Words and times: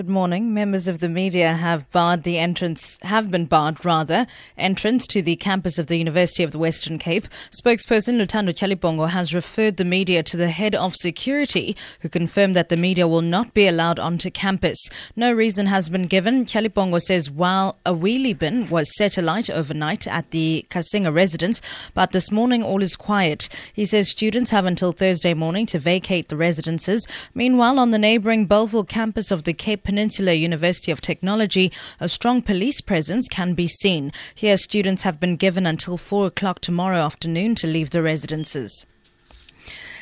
Good 0.00 0.08
morning. 0.08 0.54
Members 0.54 0.88
of 0.88 1.00
the 1.00 1.10
media 1.10 1.52
have 1.52 1.90
barred 1.90 2.22
the 2.22 2.38
entrance, 2.38 2.98
have 3.02 3.30
been 3.30 3.44
barred 3.44 3.84
rather, 3.84 4.26
entrance 4.56 5.06
to 5.08 5.20
the 5.20 5.36
campus 5.36 5.78
of 5.78 5.88
the 5.88 5.98
University 5.98 6.42
of 6.42 6.52
the 6.52 6.58
Western 6.58 6.98
Cape. 6.98 7.26
Spokesperson 7.50 8.16
Luthando 8.18 8.54
Tyalibongo 8.54 9.10
has 9.10 9.34
referred 9.34 9.76
the 9.76 9.84
media 9.84 10.22
to 10.22 10.38
the 10.38 10.48
head 10.48 10.74
of 10.74 10.96
security, 10.96 11.76
who 12.00 12.08
confirmed 12.08 12.56
that 12.56 12.70
the 12.70 12.78
media 12.78 13.06
will 13.06 13.20
not 13.20 13.52
be 13.52 13.68
allowed 13.68 13.98
onto 13.98 14.30
campus. 14.30 14.78
No 15.16 15.34
reason 15.34 15.66
has 15.66 15.90
been 15.90 16.06
given. 16.06 16.46
Tyalibongo 16.46 16.98
says 16.98 17.30
while 17.30 17.76
a 17.84 17.92
wheelie 17.92 18.38
bin 18.38 18.70
was 18.70 18.96
set 18.96 19.18
alight 19.18 19.50
overnight 19.50 20.08
at 20.08 20.30
the 20.30 20.64
Cassinga 20.70 21.14
residence, 21.14 21.60
but 21.92 22.12
this 22.12 22.32
morning 22.32 22.62
all 22.62 22.82
is 22.82 22.96
quiet. 22.96 23.50
He 23.74 23.84
says 23.84 24.08
students 24.08 24.50
have 24.50 24.64
until 24.64 24.92
Thursday 24.92 25.34
morning 25.34 25.66
to 25.66 25.78
vacate 25.78 26.30
the 26.30 26.38
residences. 26.38 27.06
Meanwhile, 27.34 27.78
on 27.78 27.90
the 27.90 27.98
neighbouring 27.98 28.46
Bellville 28.46 28.84
campus 28.84 29.30
of 29.30 29.44
the 29.44 29.52
Cape 29.52 29.89
Peninsula 29.90 30.34
University 30.34 30.92
of 30.92 31.00
Technology, 31.00 31.72
a 31.98 32.08
strong 32.08 32.42
police 32.42 32.80
presence 32.80 33.26
can 33.26 33.54
be 33.54 33.66
seen. 33.66 34.12
Here, 34.36 34.56
students 34.56 35.02
have 35.02 35.18
been 35.18 35.34
given 35.34 35.66
until 35.66 35.96
4 35.96 36.28
o'clock 36.28 36.60
tomorrow 36.60 36.98
afternoon 36.98 37.56
to 37.56 37.66
leave 37.66 37.90
the 37.90 38.00
residences. 38.00 38.86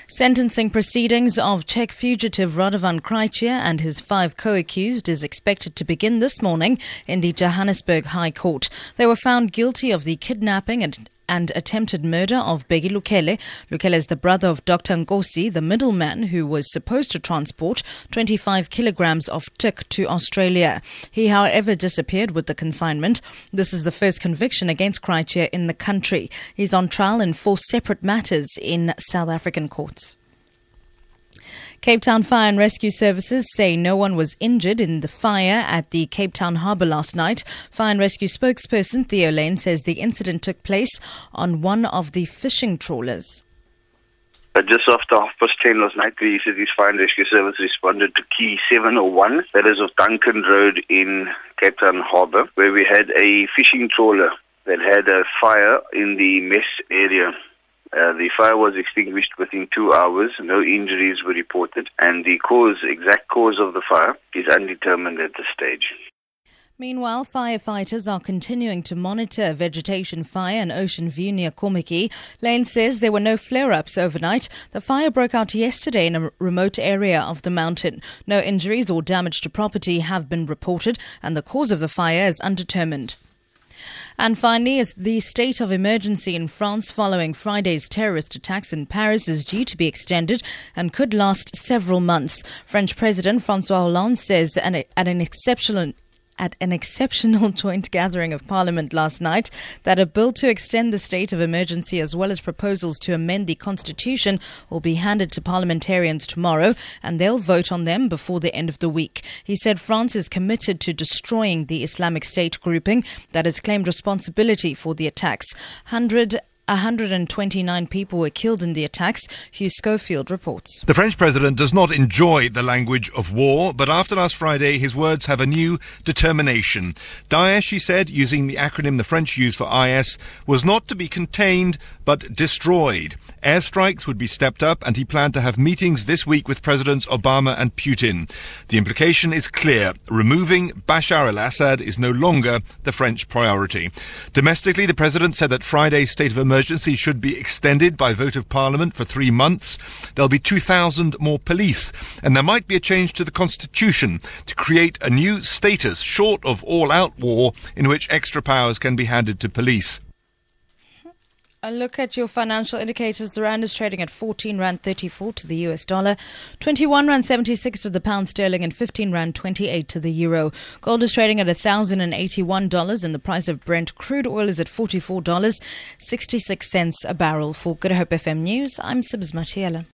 Sentencing 0.07 0.69
proceedings 0.69 1.39
of 1.39 1.65
Czech 1.65 1.91
fugitive 1.91 2.53
Radovan 2.53 3.01
Krejcir 3.01 3.49
and 3.49 3.81
his 3.81 3.99
five 3.99 4.37
co-accused 4.37 5.09
is 5.09 5.25
expected 5.25 5.75
to 5.77 5.87
begin 5.87 6.19
this 6.19 6.43
morning 6.43 6.79
in 7.07 7.23
the 7.23 7.33
Johannesburg 7.33 8.05
High 8.05 8.31
Court. 8.31 8.69
They 8.97 9.07
were 9.07 9.17
found 9.17 9.55
guilty 9.55 9.91
of 9.91 10.05
the 10.05 10.17
kidnapping 10.17 10.83
and 10.83 11.09
and 11.29 11.53
attempted 11.55 12.05
murder 12.05 12.37
of 12.37 12.67
Bheki 12.69 12.91
Lukhele. 12.91 13.39
Lukhele 13.71 13.95
is 13.95 14.09
the 14.09 14.17
brother 14.17 14.49
of 14.49 14.65
Dr. 14.65 14.95
Ngosi, 14.97 15.53
the 15.53 15.63
middleman 15.63 16.25
who 16.25 16.47
was 16.47 16.71
supposed 16.71 17.11
to 17.13 17.19
transport 17.19 17.83
25 18.11 18.71
kilograms 18.71 19.29
of 19.29 19.49
tik 19.59 19.89
to 19.89 20.07
Australia. 20.07 20.83
He, 21.11 21.29
however, 21.29 21.75
disappeared 21.75 22.33
with 22.33 22.47
the 22.47 22.55
consignment. 22.55 23.23
This 23.53 23.73
is 23.73 23.85
the 23.85 23.93
first 23.93 24.21
conviction 24.21 24.69
against 24.69 25.03
Krejcir 25.03 25.49
in 25.51 25.67
the 25.67 25.75
country. 25.75 26.31
He's 26.55 26.75
on 26.75 26.89
trial 26.89 27.21
in 27.21 27.33
four 27.33 27.57
separate 27.57 28.05
matters 28.05 28.59
in 28.61 28.93
South 28.99 29.31
African 29.31 29.69
courts. 29.69 30.18
Cape 31.81 32.03
Town 32.03 32.25
Fire 32.25 32.49
and 32.49 32.59
Rescue 32.59 32.91
Services 32.91 33.47
say 33.55 33.77
no 33.77 33.95
one 33.95 34.17
was 34.17 34.37
injured 34.41 34.81
in 34.81 35.01
the 35.01 35.09
fire 35.09 35.65
at 35.67 35.91
the 35.91 36.07
Cape 36.07 36.35
Town 36.35 36.57
harbour 36.57 36.85
last 36.85 37.15
night. 37.15 37.45
Fire 37.71 37.93
and 37.93 38.01
Rescue 38.01 38.27
spokesperson 38.27 39.09
Theo 39.09 39.31
Layne 39.31 39.57
says 39.57 39.85
the 39.85 40.01
incident 40.01 40.43
took 40.43 40.63
place 40.65 40.91
on 41.33 41.63
one 41.63 41.85
of 41.85 42.13
the 42.13 42.25
fishing 42.25 42.79
trawlers. 42.79 43.45
Uh, 44.57 44.63
just 44.63 44.89
after 44.89 45.15
half 45.15 45.31
past 45.39 45.53
10 45.63 45.81
last 45.81 45.97
night, 45.97 46.15
the 46.21 46.41
City's 46.45 46.67
Fire 46.77 46.89
and 46.89 46.99
Rescue 46.99 47.25
Service 47.25 47.61
responded 47.61 48.13
to 48.17 48.23
Quay 48.37 48.59
701, 48.69 49.45
that 49.55 49.67
is 49.67 49.81
of 49.81 49.95
Duncan 49.97 50.43
Road 50.51 50.83
in 50.89 51.29
Cape 51.61 51.79
Town 51.79 52.03
Harbour, 52.05 52.49
where 52.57 52.73
we 52.73 52.85
had 52.85 53.11
a 53.17 53.47
fishing 53.57 53.89
trawler 53.95 54.33
that 54.67 54.81
had 54.81 55.09
a 55.09 55.23
fire 55.41 55.79
in 55.93 56.17
the 56.17 56.41
mess 56.41 56.67
area. 56.91 57.33
Uh, 57.93 58.13
the 58.13 58.29
fire 58.37 58.57
was 58.57 58.75
extinguished 58.77 59.33
within 59.39 59.69
two 59.75 59.93
hours. 59.93 60.33
No 60.41 60.61
injuries 60.61 61.19
were 61.25 61.33
reported, 61.33 61.89
and 61.99 62.25
the 62.25 62.39
cause, 62.39 62.77
exact 62.83 63.29
cause 63.29 63.59
of 63.59 63.73
the 63.73 63.83
fire, 63.89 64.19
is 64.35 64.47
undetermined 64.49 65.21
at 65.21 65.33
this 65.37 65.47
stage. 65.53 65.95
Meanwhile, 66.81 67.25
firefighters 67.25 68.11
are 68.11 68.21
continuing 68.21 68.85
to 68.85 68.95
monitor 68.95 69.53
vegetation 69.53 70.23
fire 70.23 70.63
in 70.63 70.71
Ocean 70.71 71.11
View 71.11 71.33
near 71.33 71.51
Kommetjie. 71.51 72.13
Layne 72.41 72.65
says 72.65 73.01
there 73.01 73.11
were 73.11 73.19
no 73.19 73.37
flare-ups 73.37 73.99
overnight. 73.99 74.49
The 74.71 74.81
fire 74.81 75.11
broke 75.11 75.35
out 75.35 75.57
yesterday 75.57 76.07
in 76.07 76.15
a 76.15 76.31
remote 76.39 76.79
area 76.79 77.21
of 77.21 77.43
the 77.43 77.51
mountain. 77.51 78.01
No 78.29 78.39
injuries 78.39 78.91
or 78.91 79.03
damage 79.03 79.41
to 79.41 79.51
property 79.51 80.01
have 80.01 80.29
been 80.29 80.47
reported, 80.47 81.01
and 81.21 81.37
the 81.37 81.43
cause 81.43 81.73
of 81.73 81.81
the 81.81 81.89
fire 81.89 82.29
is 82.29 82.41
undetermined. 82.43 83.17
And 84.21 84.37
finally, 84.37 84.81
as 84.81 84.95
the 84.95 85.21
state 85.21 85.61
of 85.61 85.71
emergency 85.71 86.35
in 86.35 86.49
France 86.49 86.91
following 86.91 87.33
Friday's 87.33 87.89
terrorist 87.89 88.35
attacks 88.35 88.73
in 88.73 88.87
Paris 88.87 89.29
is 89.29 89.45
due 89.45 89.65
to 89.65 89.77
be 89.77 89.87
extended 89.87 90.43
and 90.75 90.93
could 90.93 91.15
last 91.15 91.55
several 91.55 92.01
months. 92.01 92.43
French 92.67 92.97
President 92.97 93.43
Francois 93.43 93.79
Hollande 93.79 94.19
says 94.19 94.57
at 94.57 94.75
an 94.97 95.21
exceptional 95.21 95.93
at 96.39 96.57
an 96.61 96.73
exceptional 96.73 97.51
joint 97.65 97.91
gathering 97.91 98.33
of 98.33 98.47
Parliament 98.47 98.93
last 98.93 99.21
night 99.21 99.51
that 99.83 99.99
a 99.99 100.07
bill 100.07 100.33
to 100.33 100.49
extend 100.49 100.93
the 100.93 100.99
state 100.99 101.33
of 101.33 101.41
emergency 101.41 102.01
as 102.01 102.15
well 102.15 102.31
as 102.31 102.41
proposals 102.41 102.99
to 103.01 103.15
amend 103.15 103.47
the 103.47 103.55
Constitution 103.55 104.39
will 104.71 104.81
be 104.81 104.95
handed 104.95 105.33
to 105.33 105.43
parliamentarians 105.43 106.27
tomorrow 106.27 106.75
and 107.03 107.19
they'll 107.19 107.39
vote 107.39 107.73
on 107.73 107.85
them 107.85 108.09
before 108.09 108.41
the 108.41 108.55
end 108.55 108.69
of 108.69 108.79
the 108.79 108.89
week. 108.89 109.25
He 109.45 109.57
said 109.57 109.81
France 109.81 110.15
is 110.15 110.29
committed 110.29 110.81
to 110.81 110.93
destroying 110.93 111.67
the 111.67 111.83
Islamic 111.83 112.25
State 112.25 112.61
grouping 112.61 113.05
that 113.33 113.45
has 113.45 113.61
claimed 113.61 113.87
responsibility 113.87 114.75
for 114.75 114.95
the 114.95 115.07
attacks. 115.07 115.55
100 115.91 116.41
129 116.69 117.87
people 117.87 118.19
were 118.19 118.31
killed 118.31 118.63
in 118.63 118.75
the 118.75 118.85
attacks, 118.85 119.27
Hugh 119.51 119.71
Schofield 119.71 120.31
reports. 120.31 120.83
The 120.87 120.95
French 120.95 121.17
president 121.17 121.57
does 121.57 121.73
not 121.73 121.91
enjoy 121.91 122.49
the 122.49 122.63
language 122.63 123.11
of 123.17 123.33
war, 123.33 123.73
but 123.73 123.89
after 123.89 124.15
last 124.15 124.37
Friday, 124.37 124.79
his 124.79 124.95
words 124.95 125.27
have 125.27 125.41
a 125.41 125.47
new 125.47 125.79
determination. 126.05 126.95
Daesh, 127.29 127.71
he 127.71 127.79
said, 127.79 128.11
using 128.11 128.47
the 128.47 128.57
acronym 128.57 128.99
the 128.99 129.05
French 129.05 129.37
use 129.37 129.57
for 129.57 129.69
IS, 129.87 130.19
was 130.47 130.65
not 130.65 130.87
to 130.89 130.95
be 130.95 131.09
contained, 131.09 131.79
but 132.05 132.33
destroyed. 132.33 133.17
Airstrikes 133.43 134.07
would 134.07 134.19
be 134.19 134.27
stepped 134.27 134.63
up, 134.63 134.87
and 134.87 134.97
he 134.97 135.05
planned 135.05 135.35
to 135.35 135.41
have 135.41 135.59
meetings 135.59 136.07
this 136.07 136.27
week 136.27 136.49
with 136.49 136.63
Presidents 136.63 137.07
Obama 137.07 137.59
and 137.59 137.75
Putin. 137.77 138.31
The 138.69 138.79
implication 138.79 139.33
is 139.33 139.49
clear. 139.49 139.93
Removing 140.11 140.71
Bashar 140.71 141.29
al-Assad 141.29 141.81
is 141.81 141.99
no 141.99 142.11
longer 142.11 142.61
the 142.85 142.93
French 142.93 143.29
priority. 143.29 143.91
Domestically, 144.33 144.87
the 144.87 144.95
president 144.95 145.37
said 145.37 145.51
that 145.51 145.63
Friday's 145.63 146.11
state 146.11 146.33
of 146.33 146.39
emergency 146.39 146.58
emergency 146.59 146.97
should 146.97 147.21
be 147.21 147.39
extended 147.39 147.97
by 147.97 148.13
vote 148.13 148.35
of 148.35 148.49
Parliament 148.49 148.93
for 148.93 149.05
three 149.05 149.31
months. 149.31 149.79
There'll 150.11 150.29
be 150.29 150.41
2,000 150.41 151.15
more 151.21 151.39
police, 151.39 151.93
and 152.21 152.35
there 152.35 152.43
might 152.43 152.67
be 152.67 152.75
a 152.75 152.81
change 152.81 153.13
to 153.13 153.23
the 153.23 153.31
Constitution 153.31 154.21
to 154.47 154.57
create 154.57 154.99
a 155.01 155.09
new 155.09 155.41
status 155.41 156.01
short 156.01 156.45
of 156.45 156.65
all 156.65 156.91
out 156.91 157.17
war 157.17 157.53
in 157.77 157.87
which 157.87 158.11
extra 158.11 158.43
powers 158.43 158.81
can 158.81 158.97
be 158.97 159.05
handed 159.05 159.39
to 159.39 159.49
police. 159.49 160.01
A 161.61 161.73
look 161.73 161.99
at 161.99 162.17
your 162.17 162.29
financial 162.29 162.79
indicators. 162.79 163.33
The 163.33 163.43
rand 163.43 163.65
is 163.65 163.75
trading 163.75 164.01
at 164.01 164.11
14 164.11 164.59
rand 164.59 164.85
34 164.85 165.33
to 165.33 165.47
the 165.49 165.57
US 165.67 165.85
dollar, 165.85 166.15
21 166.61 167.09
rand 167.09 167.25
76 167.25 167.83
to 167.83 167.91
the 167.91 168.01
pound 168.01 168.29
sterling, 168.29 168.63
and 168.63 168.73
15 168.73 169.11
rand 169.11 169.35
28 169.35 169.89
to 169.89 169.99
the 169.99 170.13
euro. 170.13 170.53
Gold 170.81 171.03
is 171.03 171.13
trading 171.13 171.41
at 171.41 171.49
$1,081, 171.49 173.05
and 173.05 173.13
the 173.13 173.19
price 173.19 173.49
of 173.49 173.65
Brent 173.65 173.97
crude 173.97 174.29
oil 174.29 174.49
is 174.49 174.61
at 174.61 174.69
$44.66 174.69 176.95
a 177.05 177.15
barrel. 177.15 177.53
For 177.53 177.75
Good 177.75 177.91
Hope 177.91 178.11
FM 178.11 178.43
News, 178.43 178.79
I'm 178.85 179.01
Sibs 179.01 179.33
Matiela. 179.33 179.85